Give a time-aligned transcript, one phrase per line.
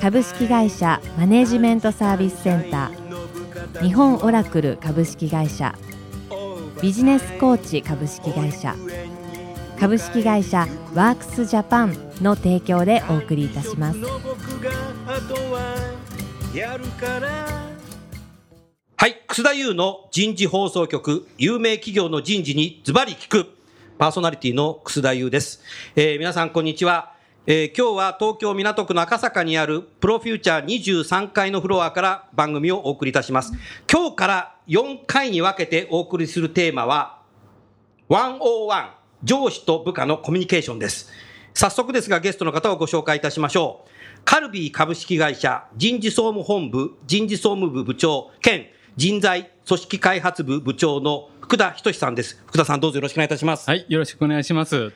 [0.00, 3.82] 株式会社マネジメントサービスセンター。
[3.82, 5.74] 日本オラクル株式会社。
[6.80, 8.74] ビジネスコーチ株式会社。
[9.80, 13.98] 株式会社ワークスジャパンの提供でお送りいたします。
[18.96, 19.22] はい。
[19.26, 21.26] 楠田優の人事放送局。
[21.38, 23.46] 有名企業の人事にズバリ聞く。
[23.98, 25.62] パーソナリティの楠田優です、
[25.94, 27.15] えー皆さんこんにちは。
[27.48, 33.52] えー今日は東京港区の赤坂にあるプロフューチャー23階のフロアから番組をお送りいたします。
[33.88, 37.20] 今日から4回に分けてお送りするテーマは、
[38.08, 38.88] 101
[39.22, 41.12] 上司と部下のコミュニケーションです。
[41.54, 43.90] 早速ですがゲストの方をご紹介いたしましょう。
[44.24, 52.42] カルビー株式会社人事総務本部人事総務部部長兼人材組織開発部部長の福田仁さんです。
[52.48, 53.70] 福田さんどうぞよろしくお願いいたします。
[53.70, 54.92] はい、よろしくお願いします。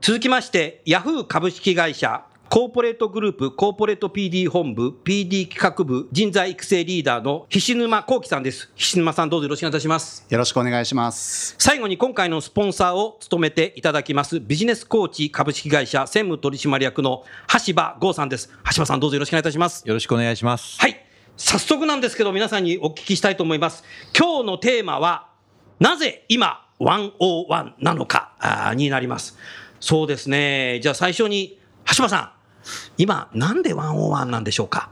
[0.00, 8.70] 続きまして、ヤフー株式会社、コーポレートグループ、コーポレート PD 本部、PD 企画部、人材育成リーダーの菱沼幸喜さんです。
[8.74, 10.26] 菱沼さんどうぞよろしくお願いいたします。
[10.28, 11.56] よろしくお願いします。
[11.58, 17.24] 最後に今回のスポンサーを務めていただきます、ビジネスコーチ株式会社専務取締役の
[17.66, 18.50] 橋場剛さんです。
[18.74, 19.82] 橋場さんどうぞよろしくお願いいたします。
[19.86, 20.78] よろしくお願いします。
[20.80, 21.00] はい。
[21.36, 23.82] 早速なんですけど、皆さんにお聞きしたいと思います。
[24.16, 25.28] 今日のテーマは、
[25.80, 29.36] なぜ今、101なのかになります。
[29.84, 30.80] そうですね。
[30.82, 31.58] じゃあ最初に、
[31.94, 32.30] 橋場さん。
[32.96, 34.88] 今、なんで101なんでしょうか？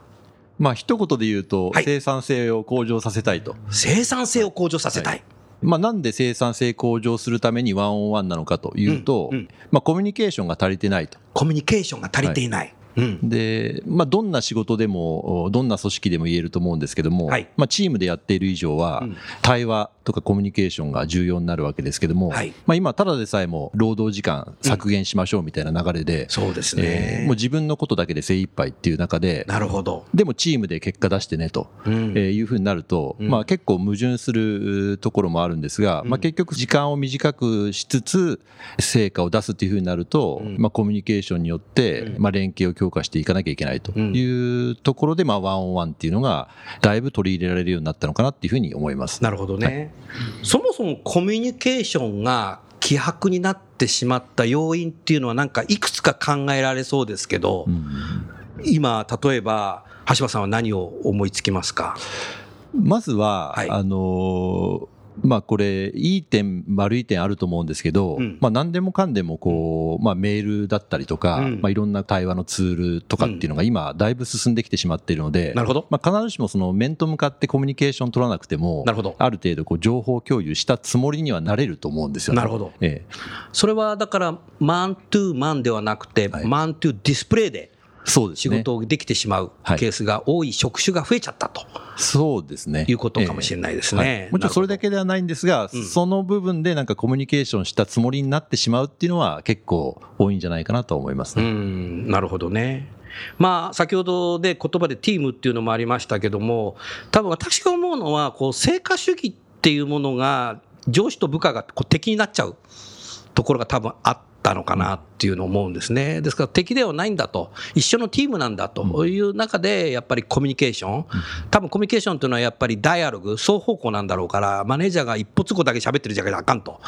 [0.58, 3.56] まあ一言で言うと、はい生産性を向上させたいと。
[3.70, 5.24] 生産性を向上させたい。
[5.62, 11.18] まあなんで生産性向上するためにワンオンワンなのかというと、うんうんまあコミュニケーションが足りてないと。
[11.32, 12.74] コミュニケーションが足りていない。
[12.94, 13.30] うん。
[13.30, 27.26] で、まあどんな仕事でも、どんな組織でも言えると思うんですけども、はいまあチームでやっている以上は、うん対話とかコミュニケーションが重要になるわけですけども、はいまあ今ただでさえも労働時間削減しましょうみたいな流れで、そうですえねー。
[27.26, 30.06] もう自分のことだけで精一杯っていう中で、なるほど。
[30.12, 38.40] でもチームで結果出してねと、うんえーいうふうになると、うんまあ、結構矛盾するところもあるんですが、まあ、結局時間を短くしつつ
[38.80, 46.48] 成果を出すっていうふうになると、うんまあ、コミュニケーションによって、うんまあ、連携を強化していかなきゃいけないというところで、まあ、ワンオンワンっていうのが
[46.80, 49.22] だいぶ取り入れられるようになったのかなっていうふうに思います。
[49.22, 49.91] なるほどね。
[50.42, 57.86] そもそもコミュニケーションが希薄になってしまった要因っていうのはなんかいくつか考えられそうですけど、うん。
[58.64, 59.84] 今、例えば、
[60.16, 61.96] 橋場さんは何を思いつきますか？
[62.74, 63.70] まずは、はい。
[63.70, 64.86] あのー
[65.20, 68.38] まあこれ、いい点、悪い点あると思うんですけど、うん。
[68.40, 71.60] まあ何でもかんでもこう、まあメールだったりとか、うん。
[71.60, 75.86] まあいろんな対話のツールとかっていうのが今、だいぶ進んできてしまっているので、なるほど。
[75.90, 79.14] まあ必ずしもその面と向かってコミュニケーション取らなくても、なるほど。
[79.18, 82.38] ある程度こう情報共有したつもりにはなれると思うんですよね。
[82.38, 82.72] なるほど。
[82.80, 83.14] ええ。
[83.52, 86.46] それはだから、マントゥーマンではなくて、はい。
[86.46, 87.71] マントゥーディスプレイで仕
[88.04, 88.58] そうですね。
[88.58, 92.84] 事をできてしまうはいケースが多い職種が増えちゃったとそうですね。
[92.88, 94.32] いうことかもしれないですはねい。
[94.32, 101.50] もちろんそれだけではないんですが、うんその部分でなんかコミュニケーションしたつもりになってしまうっていうのは結構多いんじゃないかなと思いますうね。
[101.50, 102.88] ん、なるほどね。
[103.38, 106.76] まあ、先ほどで言葉でティームっていうのもありましたけども、
[107.10, 112.56] 多分私が思うのは、こう、成果主義っていうものが、上司と部下がこう敵になっちゃう
[113.34, 114.18] ところが多分あっ
[114.52, 116.20] たのかなっていうのを思うんですね。
[116.20, 121.06] ですから敵ではないんだと、一緒のチームなんだという中で、やっぱりコミュニケーション、
[121.50, 126.80] 多分コミュニケーションというのはやっぱりダイアログ、双方向なんだろうから、マネージャーが一歩通行だけ喋ってるじゃあかんと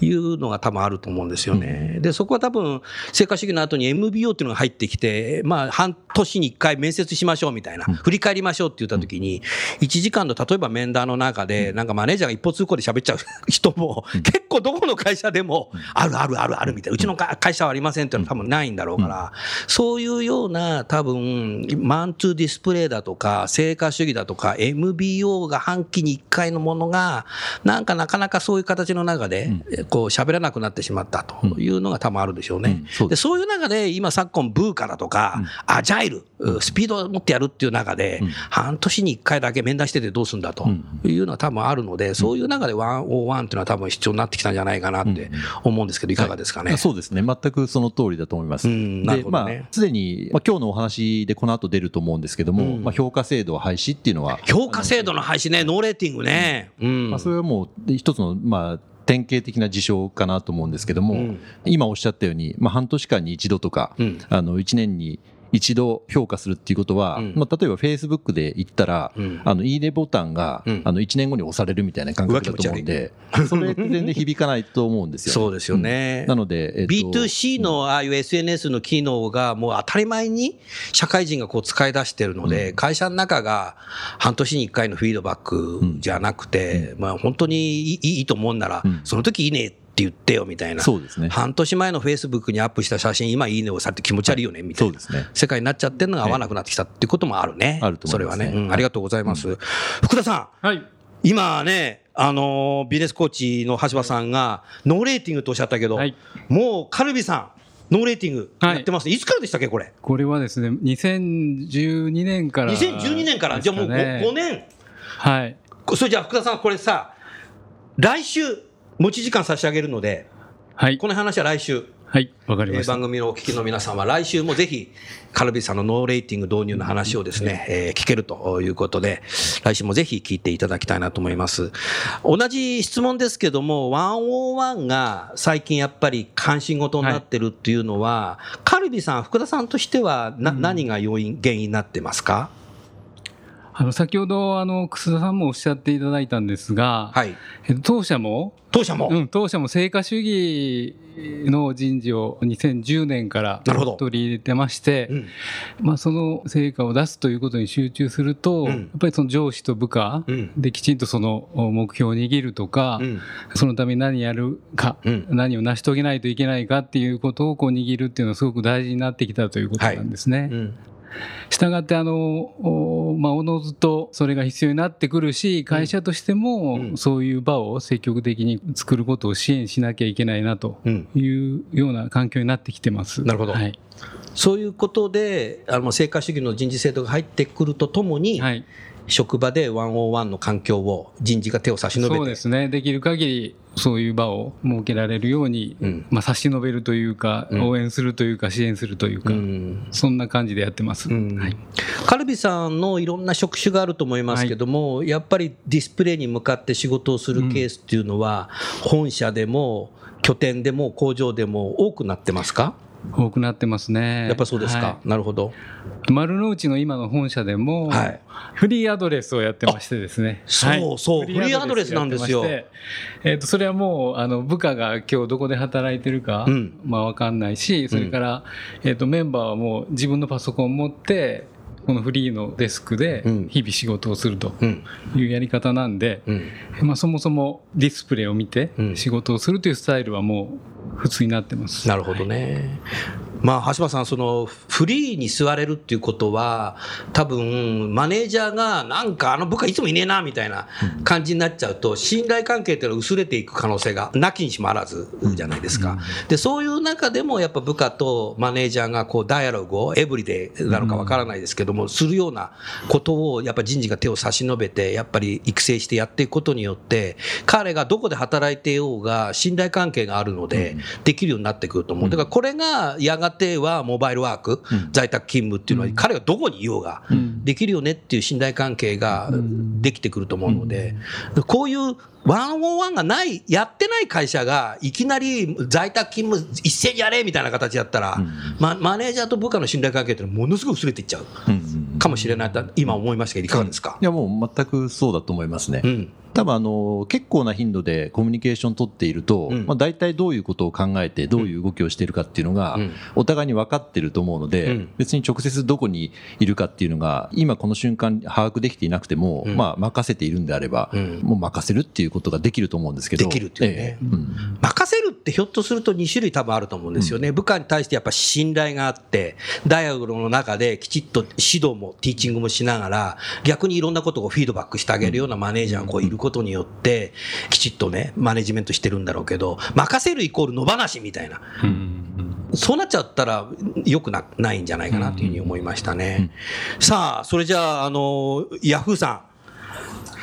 [0.00, 1.98] いうのが多分あると思うんですよね。
[2.00, 2.80] で、そこは多分、
[3.12, 9.42] 成果主義の後に MBO っていうのが入ってきて、まあ、半年に1回面接しましょうみたいな、振り返りましょうって言った時に、
[9.80, 19.32] 1時間の例えば面談の中で、なんかマネージャーが一歩通行で喋っちゃう人も、結構どこの会社でも、あるあるあるあるみたいな、うちのか会社はありませんっていうのは多分ないんだろうから、
[19.66, 27.26] そういうような多分、マンツーディスプレイだとか、成果主義だとか、MBO が半期に1回のものが、
[27.64, 29.52] なんかなかなかそういう形の中で、
[29.90, 32.84] こう喋らなくなってしまったというのが多分あるでしょうね。
[33.08, 36.24] でそういう中で、今昨今、ブーカだとか、アジャイル、
[36.60, 40.68] スピードを持ってやるっていう中で、半年に1回だけ面談しててどうすんだと
[41.04, 45.30] いうのは多分あるので、そういう中でワンオーワンっていうのは多分必要になってきたんじゃないかなって
[45.62, 46.76] 思うんですけど、いかがですかね？
[46.76, 48.68] そうそうですね、全くその通りだと思います。
[48.68, 52.84] で、まあすでに、まあ、今日のお話でこの後出ると思うんですけども、うん。
[52.84, 56.70] まあ、評価制度廃止っていうのは、評価制度の廃止ね、ノーレーティングね。
[56.80, 57.10] うん。
[57.10, 61.40] まあ、それはもう一つの、まあ、典型的な事象かなと思うんですけども、うん。
[61.64, 64.18] 今おっしゃったように、まあ、半年間に一度とか、うん。
[64.28, 65.18] あの1年に
[65.52, 67.32] 一度評価するっていうことは、うん。
[67.36, 69.42] まあ、例えばフェイスブックで言ったら、うん。
[69.44, 70.82] あのいいねボタンが、うん。
[70.84, 73.12] あの1年後に押されるみたいな感覚だと思うんで、
[73.48, 76.24] それって全然響かないと思うんですよ、 そうですよね。
[76.26, 80.58] なので、えっと B2C のああいう SNS の機能がもう当たり前に
[80.92, 83.76] 社会人がこう使い出してるので、会社の中が
[84.18, 88.62] 半年に1回のフィードバックじゃなくて、まあ本当にいいと思うん。
[88.62, 90.82] ならうん、その時いいねって言ってよみたいな。
[90.82, 91.28] そうですね。
[91.28, 95.00] 半年前のフェイスブックにアップした写真、今いいねをされて気持ち悪いよねみたいうな。
[95.00, 95.30] そですね。
[95.34, 97.78] 世界になっちゃってるのが合わなくなってきたっていうこともあるね。
[97.82, 99.56] あるとそ思いますねれはね、うんありがとうございます。
[100.02, 100.82] 福田さん、はい。
[101.24, 106.14] 今ね、あのービジネスコーチの橋場さんが、 no rating とおっしゃったけど、はい
[106.48, 107.52] もうカルビーさ
[107.90, 109.92] ん、 no rating はいやってますね、い、つからでしたっけ、これ？
[110.00, 114.64] これはですね、2012年から、2012年から、じゃあもう 5, 5年。
[115.18, 115.56] はい。
[115.94, 117.14] それじゃあ福田さん、これさ、
[117.98, 118.40] 来週、
[119.02, 120.28] 持ち時間差し上げるので、
[120.76, 120.96] はい。
[120.96, 122.32] この話は来週、はい。
[122.46, 122.92] わかりえーました。
[122.92, 124.92] 番組のお聞きの皆さんは来週もぜひ、
[125.32, 129.20] カルビさんのノーレーティング導入の話をですね、えー聞けるということで、
[129.64, 131.72] 来週もぜひ聞いていただきたいなと思います。
[132.24, 142.50] 同じ質問ですけども、101が最近やっぱり関心事になってるっていうのは、カルビさん、福田さんとしてはな、何が要因、原因になってますか？
[143.74, 147.34] あの、先ほど、あの、楠田さんもおっしゃっていただいたんですが、はい。
[147.68, 149.08] えっと当社も、当社も？
[149.10, 150.96] うん、当社も成果主義
[151.50, 153.62] の人事を2010年から
[153.98, 155.26] 取り入れてまして、うん。
[155.80, 158.66] まあ、その成果を出すということに集中すると、うん。
[158.68, 160.52] やっぱりその上司と部下うん。
[160.56, 163.20] できちんとその目標を握るとか、うん。
[163.54, 165.26] そのために何やるか、うん。
[165.30, 170.48] 何を成し遂げないといけないかっていうことをこう握るっていうのはすごく大事になってきたということなんですね。
[170.50, 170.74] うん
[171.50, 183.22] したがってあの、おまあ、おのずとそれが必要になってくるし、会社としてうんもそういう場を積極的に作ることを支援しなきゃいけないなとうんいうような環境になってきてます。
[183.24, 183.78] なるほどはい。
[184.34, 188.64] そういうことで、あの成果主義の人事制度が入ってくるとともに、はい。
[189.06, 192.16] 職場で101の環境を人事が手を差し伸べて。
[192.16, 192.68] そうですね。
[192.68, 196.06] できる限りそういう場を設けられるように、うん。
[196.10, 197.68] まあ、差し伸べるというか、うん。
[197.68, 199.86] 応援するというか、支援するというか、うん。
[199.90, 201.08] そんな感じでやってます。
[201.08, 201.38] うん。
[201.38, 201.56] はい。
[202.06, 208.50] カルビさんのいろんな職種があると思いますけども、やっぱりディスプレイに向かって仕事をするケースっていうのは、
[208.82, 209.90] 本社でも
[210.20, 212.74] 拠点でも工場でも多くなってますか、
[213.10, 214.28] 多くなってますね。
[214.28, 215.52] やっぱそうですか、はなるほど。
[216.08, 218.20] い丸の内の今の本社でも、はい。
[218.54, 220.42] フリーアドレスをやってましてですね。
[220.46, 220.98] そうはい。
[220.98, 222.44] そうフリーアドレスなんですよ。
[222.44, 226.78] えっ、と、それはもう、あの、部下が今日どこで働いてるか、うん。
[226.84, 228.44] まあわかんないし、それから、
[228.84, 231.46] えっ、と、メンバーはもう自分のパソコンを持って、
[231.86, 234.84] このフリーのデスクでうん日々仕事をするとうん
[235.16, 236.42] いうやり方なんで、うん
[236.82, 240.58] まあそもそもディスプレイを見てうん仕事をするというスタイルはも
[240.94, 241.88] う普通になってます。
[241.88, 242.80] なるほどね。
[243.42, 246.76] まあ、橋場さん、その、フリーに座れるっていうことは、
[247.12, 250.68] 多分、マネージャーが、なんかあの部下いつもいねえな、みたいな
[251.04, 255.98] 感じになっちゃうと、信頼関係っていうのは薄れていく可能性が、なきにしもあらずじゃないですか。
[256.28, 262.52] で、そういう中でも、やっぱ部下とマネージャーが、こう、ダイアログを、エブリデイなのかわからないですけども、するような
[262.88, 272.10] ことを、やっぱ人事が手を差し伸べて、やっぱり育成してやっていくことによって、彼がどこで働いていようが、信頼関係があるので、できるようになってくると思う。
[272.10, 274.62] だからこれがやがてはモバイルワーク、
[274.92, 277.02] 在宅勤務っていうのは、彼がどこにいようが、
[277.44, 279.30] できるよねっていう信頼関係が
[279.80, 280.94] できてくると思うので、
[281.46, 288.18] こういう101がない、やってない会社が、いきなり在宅勤務一斉にやれみたいな形だったら、
[288.58, 293.98] まマネージャーと部下の信頼関係ってのはものすごく薄れていっちゃううんうんかもしれないと、今思いましたけど、いかがですか？
[294.00, 295.82] いやもう全くそうだと思いますね。
[295.84, 296.12] うん。
[296.34, 299.66] 多分あの結構な頻度でコミュニケーション取っていると、うん。
[299.66, 302.92] まあ、大体どういうことを考えてどういう動きをしているかっていうのが、うん。
[303.14, 304.88] お互いに分かっていると思うので、うん。
[304.96, 306.10] 別に直接どこに
[306.40, 309.56] いるかっていうのが今この瞬間把握できていなくても、うん。
[309.56, 311.20] まあ、任せているんであれば、うん。
[311.22, 313.24] もう任せるっていうことができると思うんですけど。
[313.24, 313.76] できるっていうね。
[313.78, 314.04] ええ。
[314.04, 314.58] うん。
[314.60, 317.32] 任せるってひょっとすると2種類多分あると思うんですよね。
[317.32, 327.12] 部下に対してやっぱ信頼があって、ダイアログの中できちっと指導もティーチングもしながら、逆にいろんなことをフィードバックしてあげるようなマネージャーがこういることによって、
[327.50, 331.40] きちっとね、マネジメントしてるんだろうけど、任せるイコール野放しみたいな。
[332.54, 333.48] そうなっちゃったら
[333.86, 336.30] 良くなないんじゃないかなというふうに思いましたね。
[336.80, 339.32] さあ、それじゃあ、あの、ヤフーさん。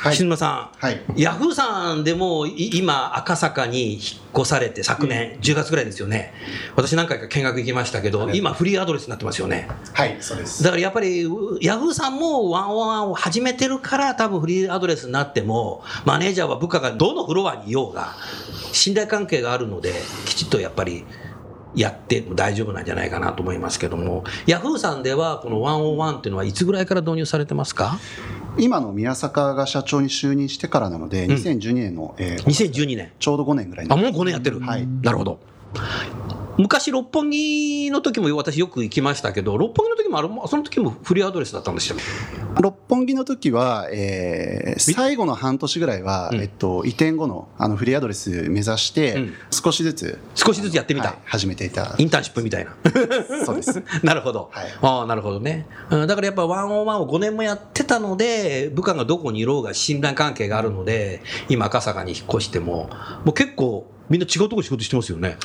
[0.00, 4.02] はい篠村さん、はいヤフーさんでもい今、赤坂に引っ
[4.34, 6.32] 越されて、昨年、10月ぐらいですよね、
[6.74, 9.68] 私、何回か見学行きましたけど、今、フリーアドレスになってますよね。
[9.92, 10.62] はい、そうです。
[10.62, 11.24] だからやっぱり、
[11.60, 18.14] ヤフーさんもワンワンを始めてるから、多分フリーアドレスになっても、マネージャーは部下がどのフロアにいようが、
[18.72, 19.92] 信頼関係があるので、
[20.24, 21.04] きちっとやっぱり。
[21.74, 27.98] やっても大丈夫なんじゃないかなと思いますけども、ヤフーさんでは、このワンオンワンっていうのは、いつぐらいから導入されてますか？
[28.58, 33.12] 今の宮坂が社長に就任してからなので、2012年の、えー ?2012 年。
[33.18, 34.60] ちょうど5年ぐらいにあ、もう5年やってる。
[34.60, 35.38] はいなるほど。
[36.60, 41.96] 昔、六本木の時も私よく行きましたけど、六本木の時もあその時もフリーアドレスだったんですよ。
[42.60, 52.74] 六本木の時は、えー最後の半年ぐらいは、うんえっと、移転後のあのフリーアドレス目指して、うん少しずつ少しずつやってみたはい始めていたインターンシップみたいな。
[53.44, 54.50] そうです なるほど。
[54.52, 55.66] はいああ、なるほどね。
[55.90, 62.90] うんだからやっぱワンオンワンを5年もやってたので、部下がどこにいろうが信頼関係があるので、今赤坂に引っ越しても、
[63.24, 65.38] もう結構みんな違うところ仕事してますよね。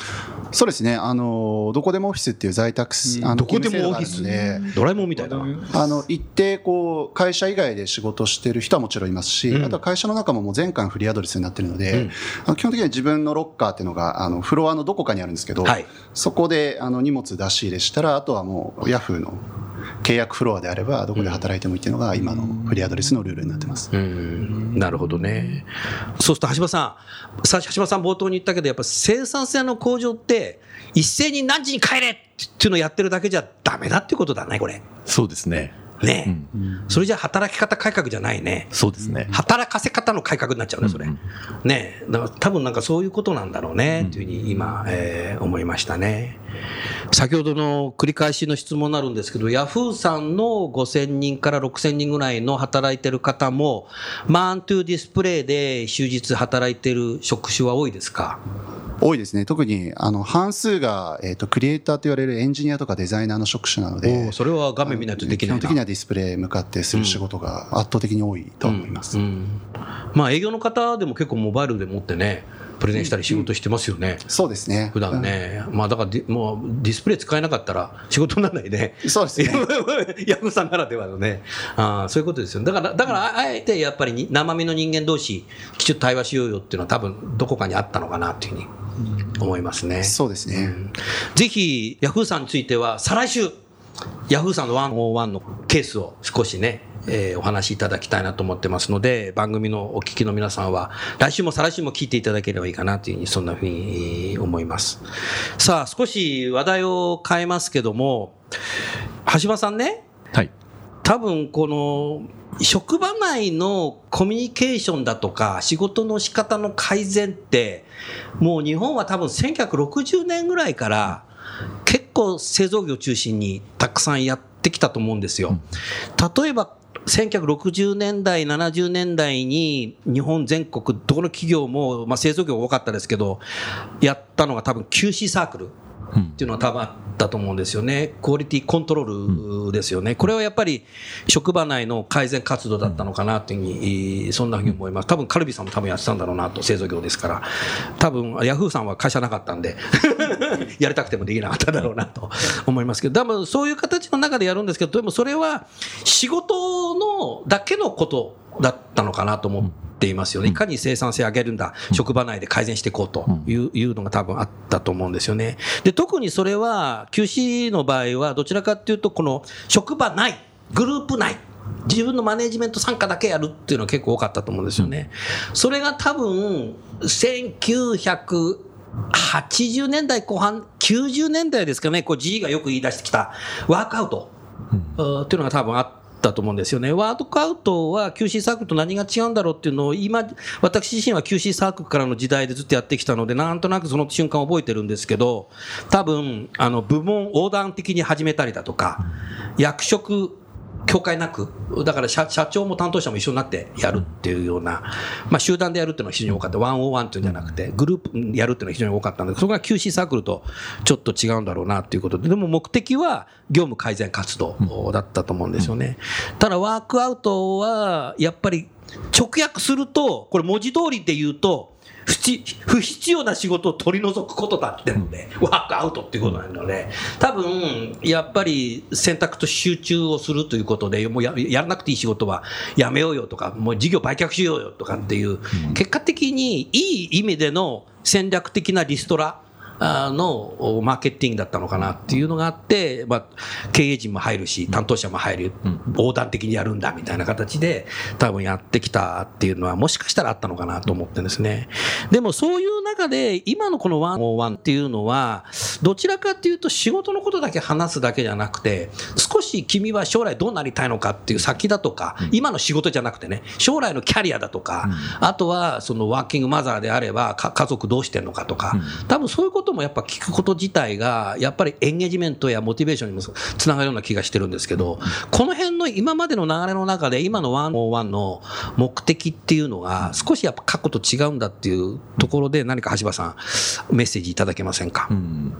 [0.50, 0.96] そうですね。
[0.96, 5.38] あのどこでもオフィスっていう在宅す、あのどこでもオフィスでドラえもんみたいな。
[5.72, 9.64] あの一定こう会社以外で仕事してる人はもちろんいますし、うん。
[9.64, 12.10] あとは会社の中ももう全館フリーアドレスになってるので、
[12.48, 12.56] うん。
[12.56, 15.86] 基本的には自分のロッカーっていうのがあのフロアのどこかにあるんですけど、はい。
[16.12, 19.38] そこであの荷物出し入れしたらあとはもうヤフーの
[20.02, 23.90] 契約フロアであればどこで働いてもいいっていうのが今のフリーアドレスのルールになってます。
[23.92, 25.64] うんなるほどね。
[26.20, 26.96] そうすると橋場さ
[27.42, 30.60] ん、さ橋場さん冒頭に言ったけど、やっぱ生産性の向上って、
[30.94, 32.16] 一斉に何時に帰れっ
[32.58, 34.82] ていうのをやってるだけじゃダメだっていうことだね、これ。
[35.04, 35.72] そうですね。
[36.02, 36.42] ね、
[36.88, 38.68] それじゃ働き方改革じゃないね。
[38.70, 39.28] そうですね。
[39.30, 41.06] 働かせ方の改革になっちゃうね、それ。
[41.64, 46.38] ねだから多分なんかそういうことなんだろうね、というふうに今、えー思いましたね。
[47.12, 53.86] 先ほどの繰り返しの質問になるんですけど、ヤフーさんの5000人から6000人ぐらいの働いてる方も、
[54.26, 58.38] マントゥーディスプレイで終日働いてる職種は多いですか？
[59.00, 59.44] 多いですね。
[59.44, 65.60] 特にあの半数が、えー、とクリエイターと言われるエンジニアとかデザイナーの職種なのおでーそれは画面見ないとできないな。
[65.60, 69.18] 基本的にはディスプレイ向かってする仕事が圧倒的に多いと思います。
[69.18, 69.60] うん
[70.14, 72.44] まあ営業の方でも結構モバイルで持ってね、
[72.86, 74.18] プレゼンしたり仕事してますよね。
[74.28, 78.94] そうですね普段ね、まあだからもうディスプレイ使えなかったら仕事にならないね。
[79.08, 79.46] そうですね
[80.26, 81.42] ヤフーさんならではのね、
[81.76, 82.62] あーそういうことですよ。
[82.62, 85.44] だから、だから、あえてやっぱりに生身の人間同士、
[85.78, 88.66] きちっと対話しようよっていうのは多分どこかにあったのかなというふうに
[89.40, 90.04] 思いますね。
[90.04, 90.74] そうですね、
[91.34, 93.50] ぜひ、ヤフーさんについては、再来週、
[94.28, 105.00] ヤフーさんの101のケースを少しね、えーお話しいただきたいなと思ってますので、番組のお聞きの皆さんは、来週も再来週も聞いていただければいいかなというふうに、そんなふうに思います。
[105.58, 108.34] さあ、少し話題を変えますけども、
[109.40, 110.50] 橋場さんね、はい。
[111.02, 112.22] 多分この
[112.60, 117.84] 職場内のコミュニケーションだとか仕事の仕方の改善って
[118.40, 121.24] もう日本は多分1960年ぐらいから
[121.84, 125.58] 結構製造業中心にたくさんやってきたと思うんですよ。
[126.36, 126.74] 例えば
[127.06, 133.38] 1960年代、70年代に日本全国どこの企業も、まあ、製造業多かったですけど
[134.00, 135.68] やったのが多分 QC サークル。
[136.10, 138.14] っていうのは多分あったと思うんですよね。
[138.22, 140.14] クオリティコントロールですよね。
[140.14, 140.84] これはやっぱり
[141.26, 145.08] 職場内の改善活動だったのかなというふうに、そんなふうに思います。
[145.08, 147.42] 多分カルビさんも多分やってたんだろうなと、製造業ですから。
[147.98, 149.76] 多分ヤフーさんは会社なかったんで、
[150.78, 152.30] やりたくてもできなかっただろうなと
[152.66, 155.66] 思いますけど、多分そういう形の中でやるんですけど、でもそれは
[156.04, 160.48] 仕事のだけのことだったのかなと思っていますよね。
[160.48, 165.56] いかに生産性上げるんだ、職場内で改善していこうといういうのが多分あったと思うんですよね。
[165.84, 170.38] で、特にそれは、QC の場合は、どちらかっていうと、この職場内、
[170.72, 171.36] グループ内、
[171.88, 175.10] 自分のマネジメント参加だけやるっていうのは結構多かったと思うんですよね。
[175.52, 178.66] それが多分、1900
[179.12, 183.32] 80年代後半、90年代ですかね、こう GE がよく言い出してきた
[183.68, 184.30] ワークアウト、
[184.96, 185.90] うんっていうのが多分あっ
[186.26, 186.92] たと思うんですよね。
[186.92, 190.24] ワークアウトは QC サークルと何が違うんだろうっていうのを今、
[190.60, 195.48] 私自身は QC サークルからの時代でずっとやってきたので、なんとなくその瞬間覚えてるんですけど、
[195.90, 199.04] 多分、あの、部門横断的に始めたりだとか、
[199.58, 200.36] 役職、
[200.86, 201.52] 境界なく、
[201.84, 204.82] だから社長も担当者も一緒になってやるっていうような、
[205.30, 210.42] まあ、集団でやるっていうのは非常に多かった、ワンオーワンっていうんじゃなくて、グループやるっていうのは非常に多かったんで、そこが QC サークルと
[210.84, 214.56] ちょっと違うんだろうなっていうことで、でも目的は業務改善活動
[214.92, 215.98] だったと思うんですよね。
[216.38, 218.68] ただ、ワークアウトは、やっぱり
[219.16, 221.75] 直訳すると、これ文字通りで言うと、
[222.06, 226.88] 不必不必要な仕事を取り除くことだってので、ワークアウトっていうことなので、
[227.18, 232.44] 多分、やっぱり選択と集中をするということで、もうややらなくていい仕事は
[232.76, 235.38] やめようよとか、もう事業売却しようよとかっていう、
[235.74, 239.45] 結果的にいい意味での戦略的なリストラ、あ
[239.80, 243.24] のマーケティングだったのかなっていうのがあって、まあ、
[243.72, 245.52] 経営陣も入るし、担当者も入る、
[245.96, 247.86] 横断的にやるんだみたいな形で、
[248.18, 251.68] 多分やってきたっていうのは、もしかしたらあったのかなと思ってるんですね。
[252.10, 255.44] でもそういう中で、今のこの101っていうのは、
[255.82, 264.88] どちらかっていうと、仕事のことだけ話すだけじゃなくて、少し君は将来どうなりたいのかっていう先だとか、今の仕事じゃなくてね、将来のキャリアだとか、
[265.20, 268.74] あとはそのワーキングマザーであれば、か家族どうしてんのかとか、
[269.08, 274.98] 多分そういうこともやっぱ聞くこと自体が、やっぱりエンゲージメントやモチベーションにもつながるような気がしてるんですけど、
[275.30, 278.42] この辺の今までの流れの中で、今の101の
[278.76, 285.08] 目的っていうのが、少しやっぱ過去と違うんだっていうところで、何か橋場さん、メッセージいただけませんか？
[285.10, 285.52] うん。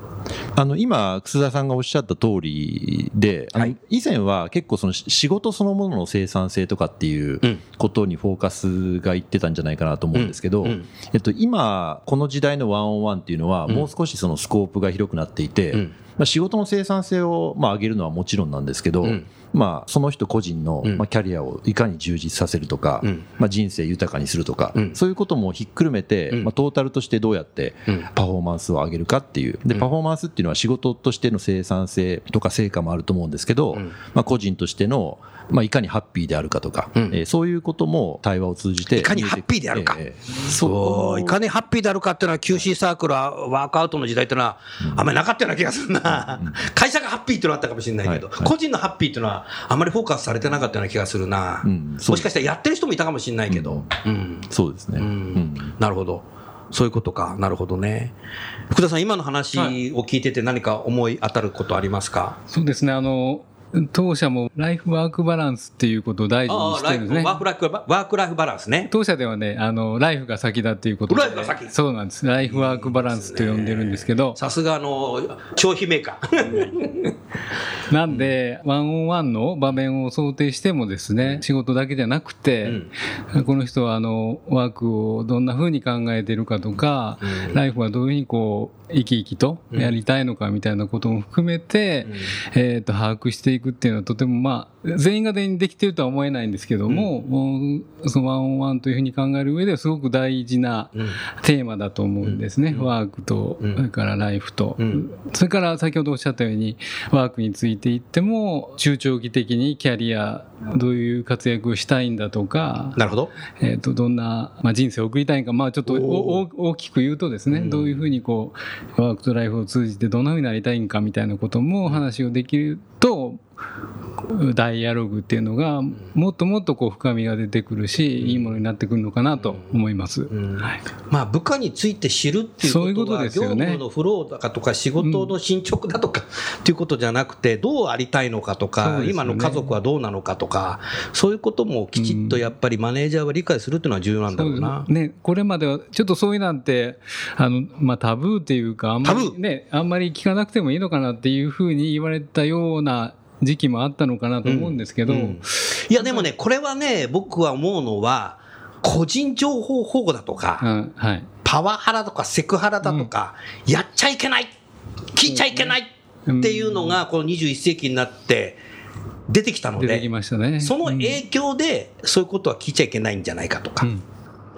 [0.57, 3.49] あの今、楠田さんがおっしゃった通りで、
[3.91, 7.59] 以前は結構その仕事そのものの生産性とかっていううん。
[7.79, 10.71] ことにフォーカスがいってたんじゃないかなと思うんですけど、うん。
[10.71, 10.85] うん。
[11.13, 13.75] えっと、今、この時代のワンオンワンっていうのは、うん。
[13.75, 15.93] もう少しそのスコープが広くなっていて、うん。
[16.19, 19.27] まあ、仕事の生産性をまあ上げるのはもちろんなんですけど、うん。
[19.53, 20.99] まあ、その人個人のうん。
[20.99, 23.25] まあキャリアをいかに充実させるとか、うん。
[23.39, 24.95] まあ、人生豊かにするとか、うん。
[24.95, 26.45] そういうこともひっくるめて、うん。
[26.45, 28.05] まあ、トータルとしてどうやってうん。
[28.15, 29.59] パフォーマンスを上げるかっていう。
[29.65, 29.81] でうん。
[29.81, 33.93] パフォーマンスっていうのは仕事としての生産性とか成果もあると思うんですけど、うん。
[34.15, 35.19] まあ、個人としての、
[35.51, 37.03] まあ、いかにハッピーであるかとか、うん。
[37.15, 39.97] えーそういうことも対話を通じていかにハッピーであるか。
[39.99, 41.21] ええそう。
[41.21, 44.59] いかにハッピーであるかっていうのは QC サークルはワークアウトの時代っていうのは
[44.97, 46.41] あんまりなかったような気がするな、
[46.75, 48.49] 会社がハッピーっていうのはあったかもしれないけど、はいはい。
[48.49, 51.93] 個人のハッピーっていうのはあんまりフォーカスされてなかったような気がするな、うん。
[51.95, 54.41] もしかしたらやってる人もいたかもしれないけど、うん。
[54.51, 55.07] そうですね、うん。
[55.07, 55.75] うん。
[55.79, 56.23] なるほど。
[56.71, 57.37] そういうことか。
[57.39, 58.13] なるほどね。
[58.71, 63.45] 福田さん今の話を聞いてて何か思い当たることありますか、そうですね、あの、
[63.93, 67.23] 当社もライフワークバランスっていうことを大事にしてるんですね。
[67.25, 68.89] ワークライフワークライフバランスね。
[68.91, 71.21] 当社ではね、あの、ライフが先だっていうことで。
[71.21, 71.71] ライフが先。
[71.71, 72.27] そうなんです。
[72.27, 77.15] ライフワークバランスと呼んでるんですけど、さすがあの消費メーカー。
[77.93, 82.83] なんで、ワンオンワンの場面を想定してもですね、仕事だけじゃなくて、
[83.47, 87.55] この人はあの、ワークをどんな風に考えてるかとか、うん。
[87.55, 92.07] ライフはどういうふうにこう、生き生きとやりたいのかみたいなことも含めて、
[92.55, 101.09] えっ、と、把握していくっていうのはとてもまあ、全員が全員できてるとは思えないんですけども、もうそのワンオンワンというふうに考える上ではすごく大事なうん。
[101.43, 102.75] テーマだと思うんですね。
[102.79, 103.77] ワークと、うん。
[103.77, 105.11] それからライフと、うん。
[105.33, 106.77] それから先ほどおっしゃったように、
[107.11, 110.45] ワークについていっても、中長期的にキャリア、
[110.77, 113.31] どういう活躍をしたいんだとか、なるほど。
[113.61, 118.53] えっ、と、どんな、まあ、人生を送りたいんか、まあ、ちょっと大きく言うとですね、どういうふうにこ
[118.97, 123.39] う、ワークとライフを通じてどんなふうになりたいんかみたいなことも話をできると、
[124.55, 125.83] ダイアログっていうのが、
[126.15, 130.23] もっともっとこう深みが出てくるし、いいものになってくるのかなと思います。
[130.23, 130.57] ん。
[130.57, 130.81] はい。
[131.11, 136.23] まあ、部下について知るっていうことは業務のフローだかとか仕事の進捗だとか
[136.61, 140.81] っていうことじゃなくてどうありたいのかとか、今の家族はどうなのかとか
[141.13, 144.85] そういうこともきちっとやっぱりマネージャーは理解するっていうのは重要なんだろうな。
[144.87, 146.99] そうね、これまではちょっとそういうなんて
[147.37, 155.41] あの、まあ、タブーっていうかあんまり、ね、あんまり聞かなくてもいいのかなっていうふうに言われたような時期もあったのかなと思うんですけど、うん
[155.89, 158.39] いやでもねこれはね僕は思うのは
[158.83, 163.35] 個人情報保護だとか、うんはい、パワハラとかセクハラだとか、
[163.67, 164.49] やっちゃいけない
[165.15, 165.85] 聞いちゃいけないっ
[166.43, 168.59] ていうのがこの21世紀になって
[169.29, 170.61] 出てきたのでね。
[170.61, 174.03] その影響でそういうことは聞いちゃいけないんじゃないかとか、うん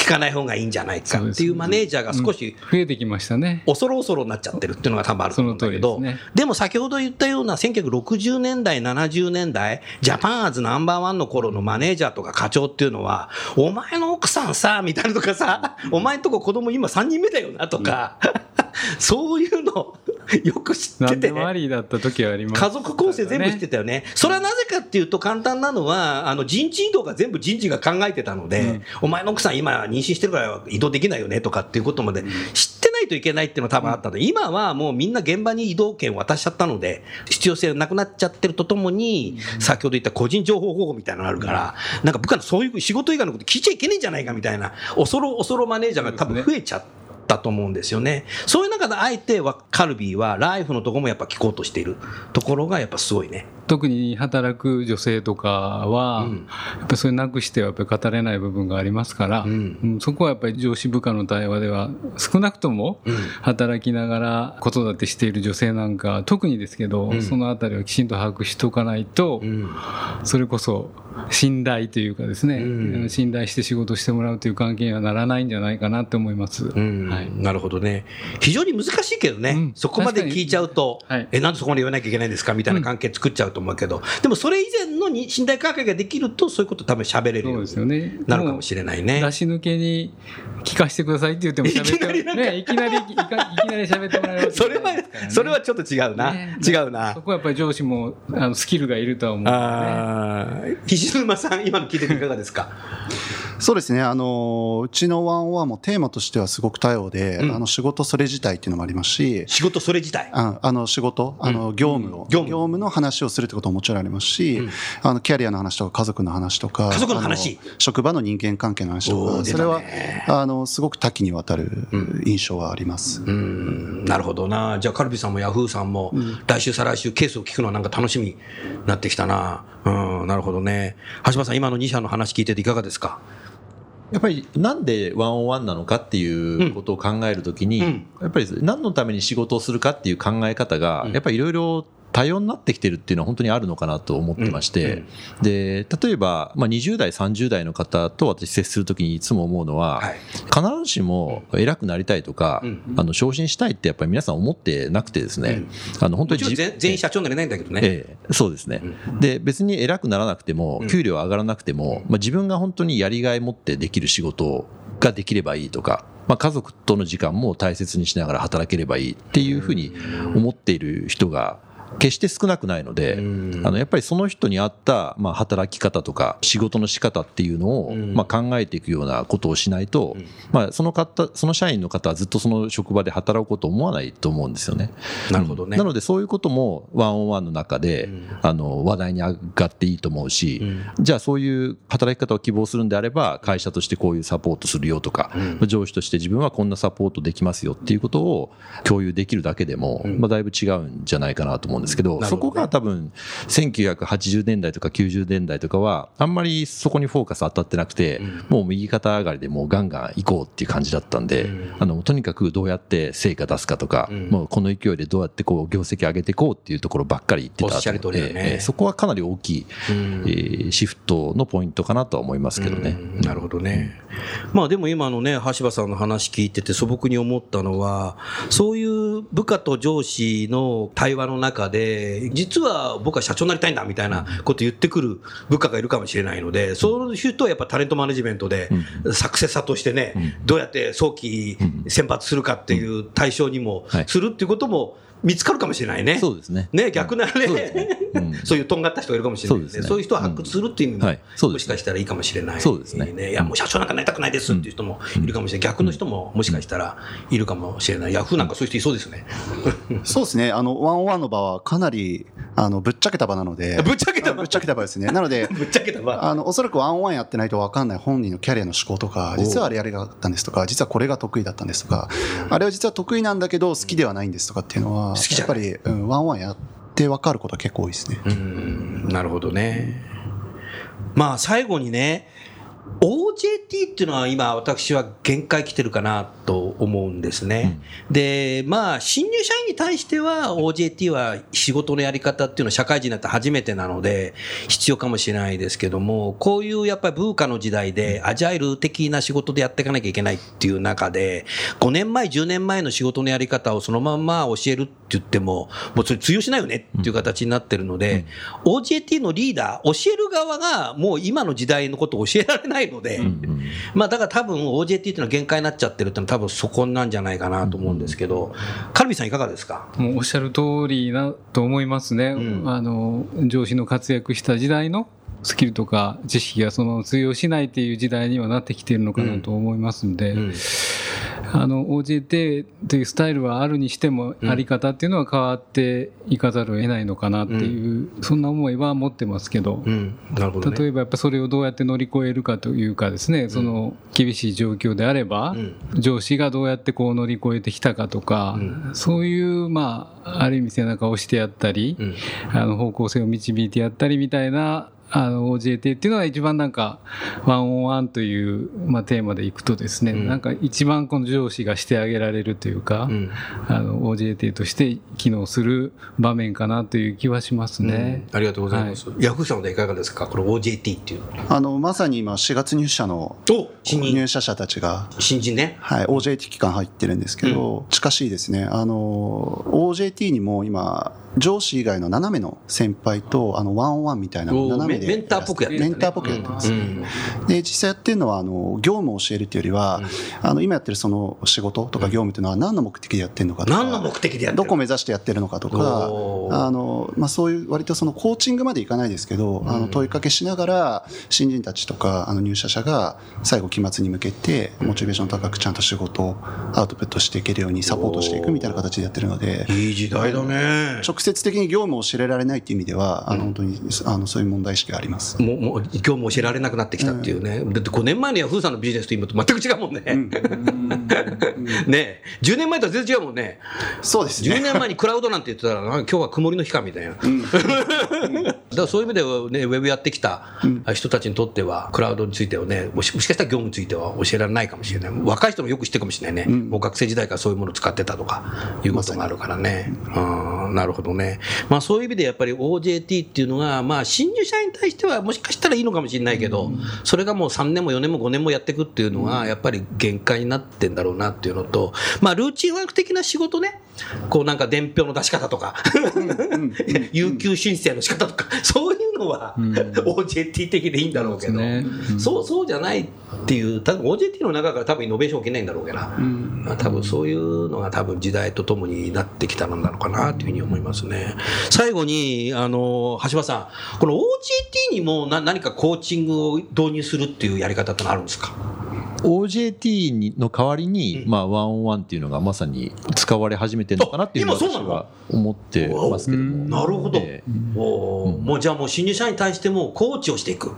[0.08, 3.62] 聞かない方がいいんじゃないかっていうマネージャーが少し増えてきましたね。
[3.66, 6.00] 恐る恐るになっちゃってるっていうのが多分あると思うんだけど、
[6.34, 18.18] でも先ほど言ったような1960年代、70年代、ジャパンアーズナンバーワンの頃のマネージャーとか課長っていうのは、お前の奥さんさ、みたいなのとかさ、お前んとこ子供今3人目だよなとか、
[18.98, 19.94] そういうの
[20.44, 21.30] よく知ってて。
[21.30, 21.68] 何で。
[21.68, 24.04] だった時はあります、家族構成全部知ってたよね。
[24.14, 34.16] それはなぜかっていうと簡単なのは、あの人事異動が全部人事が考えてたので、お前の奥さん今妊娠してるから移動できないよねとかっていうことまで知ってないといけないっていうのは多分あったの。
[34.16, 46.98] で、今はもうみんな現場に移動権渡しちゃったので、必要性がなくなっちゃってるとともに、先ほど言った個人情報保護みたいなのがあるから、なんか部下のそういう仕事以外のこと聞いちゃいけねえんじゃないかみたいな、恐ろ恐ろマネージャーが多分増えちゃって。
[47.28, 48.24] だと思うんですよね。
[48.46, 51.96] そういう中であえてはカルビーはライフのとこもやっぱ聞こうとしている
[52.32, 53.46] ところがやっぱすごいね。
[53.68, 56.36] 特に働く女性とかは、うん。
[56.36, 59.78] やっぱりそれなくしてはやっぱり語れない部分がありますから、うん。
[59.82, 63.14] うんそこはやっぱり上司部下の対話では少なくともうん。
[63.42, 67.22] 働きながら子育てしている女性なんか特にですけど、うん。
[67.22, 69.68] そのあたりはきちんと把握しておかないと、うん。
[70.24, 70.90] それこそ
[71.30, 76.66] 信頼というかですね、信頼して仕事してもらうという関係にはならないんじゃないかなって思います。
[76.66, 77.08] うん。
[77.08, 77.30] はい。
[77.34, 78.06] なるほどね。
[78.40, 79.72] 非常に難しいけどね、うん。
[79.74, 81.28] そこまで聞いちゃうと、はい。
[81.32, 82.54] え、なんでそこまで言わなきゃいけないんですか？
[82.54, 88.26] みたいな関係作っちゃうと思うけど、でもそれ以前のに信頼関係ができると、そういうこと多分喋れるように。
[88.26, 89.20] なるかもしれないね。
[89.20, 90.12] 出し抜けに
[90.64, 94.90] 聞かせてくださいって言っても喋っていきなりいきなりいきいきなり喋ってもらえるそれは
[95.28, 96.32] それはちょっと違うな。
[96.32, 97.22] ね違うなそ。
[97.22, 99.50] こはやっぱり上司もあのスキルがいるとは思うね。
[99.50, 102.70] あー菱沼さん、今の聞いてていかがですか？
[103.58, 107.54] そうですね、あのうちのワンオワンもテーマとしてはすごく多様で、うん。
[107.54, 110.30] あの仕事それ自体っていうのもありますし、仕事それ自体？
[110.32, 112.48] ああの仕事、あの業務を、業務。
[112.48, 114.70] 業務の話をするってことももちろんありますし、うん。
[115.02, 117.58] あのキャリアの話とか家族の話とか、家族の話？
[117.78, 119.82] 職場の人間関係の話とか、それは
[120.26, 121.88] あのすごく多岐にわたる
[122.24, 123.22] 印象はあります。
[123.22, 124.04] うん。
[124.04, 124.78] なるほどな。
[124.78, 126.12] じゃあ、カルビさんもヤフーさんも、
[126.46, 128.36] 来週、再来週、ケースを聞くのはなんか楽しみに
[128.86, 129.64] なってきたな。
[129.84, 129.90] う
[130.24, 130.96] ん、なるほどね。
[131.26, 133.18] 橋場さん、今の2社の話聞いてていかがですか？
[134.10, 138.06] やっぱりなんでワンオンワンなのかっていうことを考えるときに、うん。
[138.22, 141.86] やっぱり何のために仕事をするかっていう考え方がうん、やっぱりいろいろ
[142.18, 145.04] 多様になってきてるっていうのは本当にあるのかなと思ってまして、
[145.40, 150.18] で例えば、まあ、20代、30代の方と私接するときにいつも思うのは、はい。
[150.52, 155.62] 必ずしも偉くなりたいとか、うんあの昇進したいってやっぱり皆さん思ってなくてですね、
[156.00, 157.80] あの本当に全全員社長になれないんだけどね。
[157.84, 158.82] ええ、そうですね、
[159.20, 160.88] で別に偉くならなくてもうん。
[160.88, 164.66] 給料上がらなくても、まあ、自分が本当にやりがい持ってできる仕事
[164.98, 169.92] ができればいいとか、まあ、家族との時間も大切にしながら働ければいいっていうふうに
[170.34, 171.60] 思っている人が
[171.98, 173.66] 決して少なくないので、うん。
[173.66, 178.14] あのやっぱりその人に合った、まあ、働き方とか仕事の仕方っていうのを、うん。
[178.14, 180.26] まあ、考えていくようなことをしないと、うん。
[180.52, 184.90] まあ、その方その社員の方はずっとその職場で働くことを思わないと思うんですよね。
[185.30, 185.76] なるほどね。
[185.76, 188.28] なのでそういうこともワンオンワンの中で、うん。
[188.42, 190.64] あの話題に上がっていいと思うし、う
[191.00, 191.04] ん。
[191.04, 195.68] じゃあそういう働き方を希望するんであれば会社としてこういうサポートするよとか、うん。
[195.68, 198.52] 上司として自分はこんなサポートできますよっていうことを
[198.84, 200.20] 共有できるだけでも、うん。
[200.20, 203.12] まあ、だいぶ違うんじゃないかなと思うんですけど、そこが多分
[203.48, 208.44] 1980年代とか90年代とかはあんまりそこにフォーカス当たってなくて、うん。
[208.48, 211.76] もう右肩上がりでもうガンガン行こうっていう感じだったんで、うん。
[211.80, 214.30] あのとにかくどうやって成果出すかとか、うん。
[214.30, 218.58] もうこの勢いでどうやってこう業績上げていこうっていうところばっかり言ってたおっしゃる通りだね。
[218.60, 220.24] そこはかなり大きい、うん。
[220.26, 222.90] えーシフトのポイントかなとは思いますけどね。
[222.90, 224.00] うんなるほどね。
[224.52, 228.16] まあでも今のね、橋場さんの話聞いてて素朴に思ったのは、
[228.48, 238.70] そういう部下と上司の対話の中で、実は僕は社長になりたいんだみたいなこと言ってくる部下がいるかもしれないので、そういう人はやっぱタレントマネジメントで、
[239.12, 241.56] サクセサとしてね、どうやって早期
[241.88, 244.04] 選抜するかっていう対象にもはい。
[244.06, 246.18] するっていうことも見つかるかもしれないね。
[246.18, 246.68] そうですね。
[246.72, 247.98] ね、逆なね、そうね。
[248.14, 248.34] うん。
[248.44, 249.88] そういうとんがった人がいるかもしれないので、そうですね。
[249.88, 251.18] そういう人を発掘するっていう意味も、はい。
[251.36, 251.74] そうもですね。
[251.74, 253.30] しかしたらいいかもしれない、そうですね。
[253.30, 255.68] いや、もう社長なんかなりたくないですっていう人もいるかもしれない。
[255.68, 256.96] 逆の人ももしかしたら
[257.30, 258.12] いるかもしれない。
[258.12, 259.26] ヤフーなんかそういう人いそうですね。
[260.04, 262.26] そうですね、あの、ワンオンワンの場はかなり、
[262.56, 264.38] あの、ぶっちゃけた場なので、 ぶっちゃけた場？
[264.38, 265.08] ぶっちゃけた場ですね。
[265.08, 266.24] なので、ぶっちゃけたば。
[266.24, 267.98] あの、おそらくワンオンワンやってないと分かんない。
[267.98, 272.08] 本人のキャリアの思考とか、実はあれやりがあったんですとか、実はこれが得意だったんですとか、
[272.50, 276.56] あれは実は得意なんだけど好きではないんですとかっていうのは、きじゃないやっぱり、うん、ワンワンやっ
[276.94, 278.18] て分かることは結構多いですね。
[278.24, 279.94] うん、なるほどね。
[281.14, 282.28] まあ最後にね、
[283.00, 287.78] OJT っていうのは今私は限界来てるかなと思うんですね。
[288.10, 294.34] で、まあ新入社員に対しては OJT は仕事のやり方っていうのは社会人になって初めてなので
[294.68, 301.46] 必要かもしれないですけども、こういうやっぱり文化の時代でアジャイル的な仕事でやっていかなきゃいけないっていう中で、
[301.78, 308.24] 5年前、10年前の仕事のやり方をそのまんま教えるって言っても、もうそれ通用しないよねっていう形になってるので、
[308.64, 313.20] OJT のリーダー、教える側がもう今の時代のことを教えられないので、
[313.94, 318.54] まあだから多分 OJT っていうのは限界になっちゃってるっていうのは多分そこなんじゃないかなと思うんですけど、
[318.92, 319.88] カルビさんいかがですか？
[319.96, 325.08] もうおっしゃる通りなと思いますね、うんあの上司の活躍した時代の
[325.42, 330.52] スキルとか知識がその通用しないっていう時代にはなってきているのかなと思いますんで、うん
[331.52, 339.82] あの OJT というスタイルはあるにしても、うんあり方っていうのは変わっていかざるを得ないのかなっていう、そんな思いは持ってますけど。
[339.84, 346.00] 例えばやっぱそれをどうやって乗り越えるかというかですね、その厳しい状況であれば、うん。
[346.00, 348.90] 上司がどうやってこう乗り越えてきたかとか、うん。
[348.94, 352.14] そういう、まあ、ある意味背中を押してやったり、うん。
[352.52, 356.98] あの方向性を導いてやったりみたいなあの OJT っていうのが一番なんか
[357.44, 363.30] ワンオンワンという、まあ、テーマでいくとですね、うんなんか一番この上司がしてあげられるというか、うん
[363.68, 368.26] あの OJT として機能する場面かなという気はしますね。
[368.32, 369.06] ありがとうございます。
[369.18, 370.26] ヤフーさんはいかがですか？
[370.26, 371.20] この OJT っていう。
[371.48, 375.76] あのまさに今4月入社のお新人入社者たちが新人ね。
[375.80, 378.64] はい、OJT 期間入ってるんですけど、近しいですね。
[378.70, 386.72] あの、OJT にも今、上司以外の斜めの先輩と、あの、ワンオンワンみたいなの斜めでメンターっぽくやってるメンターっぽくやってます。
[386.72, 387.04] うん
[387.46, 390.00] で、実際やってるのは、あの、業務を教えるっていうよりは、
[390.42, 395.78] あの、今やってるその仕事とか業務っていうのは何の目的でやってるのかとか、何の目的でやってるどこ目指してやってるのかとか
[396.50, 406.36] あの、まあ、そういう割とそのコーチングまでいかないですけど、あの、問いかけしながら、新人たちとか、あの、入社者が最後期末に向けて、モチベーション高くちゃんと仕事を
[406.74, 411.02] アウトプットしていけるようにサポートしていくみたいな形でやってるので、いい時代だね。
[411.06, 415.40] 直接的に業務を教えられないっていう意味では、あの、本当に、あの、そういう問題意識があります。
[415.40, 417.60] もう、もう、今日も教えられなくなってきたっていうね。
[417.60, 420.02] だって5年前のヤフーさんのビジネスと今と全く違うもんね。
[421.86, 423.58] ねえ、10年前とは全然違うもんね。
[424.02, 424.60] 10そうですね。
[424.60, 427.14] 年前にクラウドなんて言ってたら、今日は曇りの日かみたいな。
[427.18, 430.42] だからそういう意味ではね、ウェブやってきた
[430.94, 435.12] 人たちにとっては、クラウドについてはね、もしもしかしたら業務については教えられないかもしれない。
[435.24, 436.52] 若い人もよく知ってるかもしれないね。
[436.52, 438.44] もう学生時代からそういうものを使ってたとか、
[438.84, 439.92] いうことがあるからね。
[440.14, 441.40] うん、なるほどね。
[441.68, 446.70] まあそういう意味でやっぱり OJT っていうのが、まあ新入社員に対してはもしかしたらいいのかもしれないけど、
[447.04, 453.80] それがもう3年も4年も5年もやっていくっていうのは、やっぱり限界になってんだろうなっていうのと、まあルーチンワーク的な仕事ね、
[454.30, 455.74] こうなんか伝票の出し方とか、
[457.12, 461.84] 有給申請の仕方とか、そういうのは OJT 的でいいんだろうけど、ね。
[462.12, 462.20] うん。
[462.20, 463.06] そうそうじゃないっ
[463.46, 471.34] ていう、多分 OJT の中から多分イノベーション起きないんだろうけど、まあ多分そういうのが多分時代とともになってきたのなのかなというふうに思いますね。
[471.70, 478.52] 最後に、あの、橋場さん、この OJT にもな何かコーチングを導入するっていうやり方ってのあるんですか？
[479.22, 484.94] OJT にの代わりに、まあ、ワンオンワンっていうのがまさに使われ始めてるのかなっていうのはあ今そうなの？
[484.94, 486.68] 私は思ってますけども。
[486.68, 487.18] なるほど。
[487.18, 487.42] え
[487.76, 488.38] おー。
[488.38, 490.74] もうじゃあもう新入社員に対してもコーチをしていく。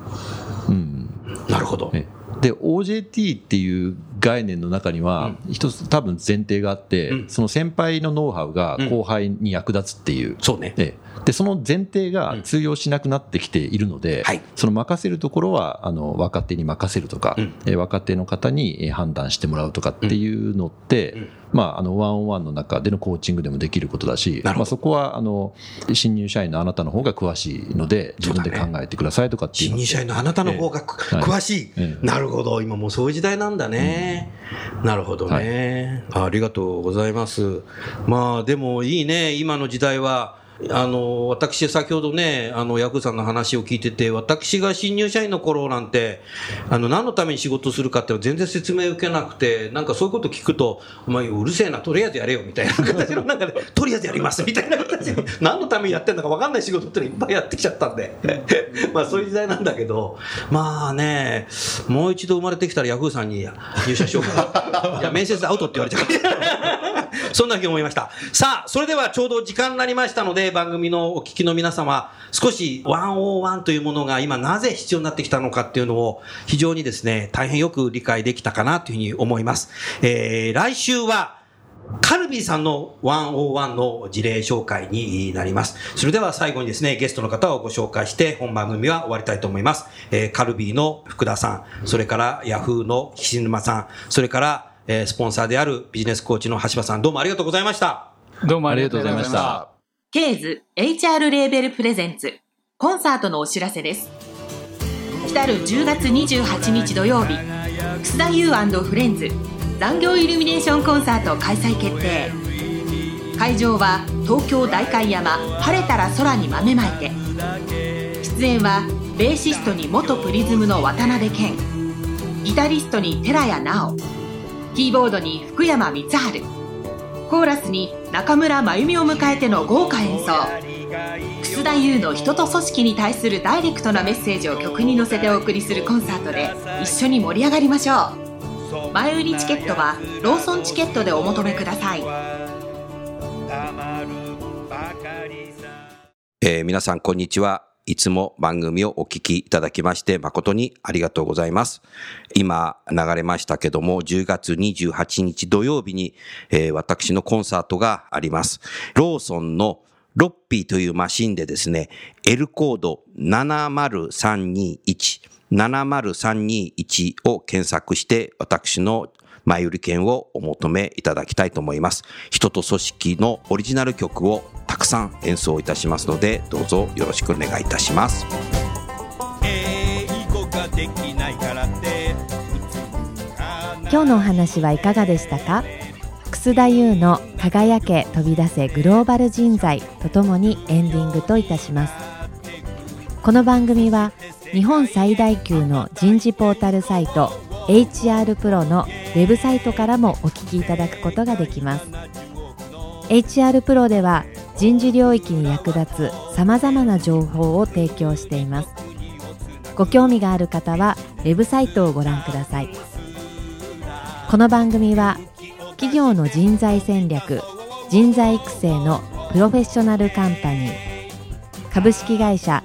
[0.69, 1.11] えうん。
[1.49, 1.91] なるほど。
[1.91, 2.07] ね
[2.41, 7.29] で OJT っていう概念の中には一つ多分前提があって、うん。
[7.29, 10.75] その先輩のノウハウが後輩に役立つっていう、そうね。
[10.79, 14.43] ええでその前提が通用しなくなってきているので、はい。
[14.57, 17.55] その任せるところはあの若手に任せるとか、うん。
[17.67, 21.29] えー若手の方にえー判断してもらうとかっていうのって、うん。
[21.53, 25.53] まあ、あのワンオンワンの中でのコーチングでもできることだし、まあ、そこはあの
[25.93, 29.87] 新入社員のあなたの方が詳しいので自分で考えてくださいとかっていうのって。
[29.87, 31.25] 新入社員のあなたの方がく、はい。
[31.25, 32.07] 詳しい、ええ。
[32.07, 32.63] なるほど。
[32.63, 34.31] 今もうそういう時代なんだね。
[34.85, 36.25] なるほどね、あ。
[36.25, 37.63] ありがとうございます。
[38.07, 39.35] まあでもいいね。
[39.35, 46.21] 今の時代は、あの、私先ほどね、あの、ヤフーさんの話を聞いてて、私が新入社員の頃なんて、
[46.69, 58.15] あの、何のために仕事するかって全然説明受けなくて、なんかそういうこと聞くと、お前うるせえな、とりあえずやれよ、みたいな形の中で、とりあえずやります、みたいな形で、何のためにやってんのか分かんない仕事ってのいっぱいやってきちゃったんで、
[58.93, 60.19] まあそういう時代なんだけど、
[60.51, 61.49] まあね、
[61.89, 63.49] もう一度生まれてきたらヤフーさんに
[63.87, 65.01] 入社しようかな。
[65.01, 66.80] いや、面接アウトって言われちゃう。
[67.35, 68.11] そんなふうに思いました。
[68.33, 79.71] さあ、それではちょうど時間になりましたので、番組のお聞きの皆様、少し101というものが今なぜ必要になってきたのかっていうのを非常にですね、大変よく理解できたかなというふうに思います。
[80.03, 81.41] えー、来週は、
[82.03, 85.77] カルビーさんの101の事例紹介になります。
[85.97, 89.87] それでは最後にですね、ゲストの方をご紹介して本番組は終わりたいと思います。
[90.11, 98.13] えーカルビーの福田さん、それからヤフーの岸沼さん、それから、えースポンサーであるビジネスコーチの橋場さん、どうもありがとうございました。
[98.47, 99.69] どうもあありりがとうございまました。
[100.11, 102.39] ケーズ HR レーベルプレゼンツ。
[102.79, 104.11] コンサートのお知らせです。
[105.29, 107.37] 来る10月28日土曜日
[108.03, 109.29] 楠田優フレンズ
[109.79, 112.31] 残業イルミネーションコンサート開催決定。
[113.39, 117.13] 会場は東京代官山晴れたら空に豆まいて。
[118.39, 118.83] 出演は
[119.17, 121.55] ベーシストに元プリズムの渡辺謙。
[122.43, 123.97] ギタリストに寺谷直
[124.75, 126.45] キーボードに福山光晴。
[127.29, 130.33] コーラスに中村真由美を迎えての豪華演奏。
[131.43, 138.93] 楠田優の人と組織に対するダイレクトなメッセージを曲に乗せてお送りするコンサートで一緒に盛り上がりましょう。
[138.93, 142.03] 前売りチケットはローソンチケットでお求めください。
[146.43, 147.70] えー皆さんこんにちは。
[147.91, 151.83] いつも番組をお聞きいただきまして誠にありがとうございます。
[152.37, 156.15] 今流れましたけども、10月28日土曜日に、
[156.51, 158.61] えー私のコンサートがあります。
[158.95, 159.81] ローソンの
[160.15, 161.89] ロッピーというマシンでですね、
[162.25, 169.13] L コード70321、70321を検索して私の
[169.45, 172.05] 前売り券をお求めいただきたいと思います。
[172.31, 178.27] 人と組織のオリジナル曲をたくさん演奏いたしますので、どうぞよろしくお願いいたします。
[183.93, 185.65] 今日のお話はいかがでしたか？
[186.31, 191.93] 楠田優の「輝け飛び出せグローバル人材」とともにエンディングといたします
[193.23, 194.13] この番組は
[194.53, 197.29] 日本最大級の人事ポータルサイト
[197.69, 201.87] HR プロのウェブサイトからもお聞きいただくことができます。
[203.09, 204.25] HR プロでは
[204.57, 208.69] 人事領域に役立つさまざまな情報を提供しています。
[209.77, 212.69] ご興味がある方はウェブサイトをご覧ください。
[214.31, 215.19] この番組は
[215.73, 217.41] 企業の人材戦略
[217.89, 219.01] 人材育成の
[219.33, 220.91] プロフェッショナルカンパニー
[221.73, 222.65] 株式会社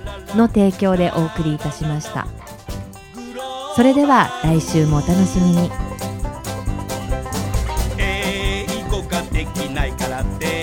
[0.37, 2.27] の提供でお送りいたしました。
[3.75, 5.71] それでは来週もお楽しみに。
[7.97, 10.60] 英語ができないからって。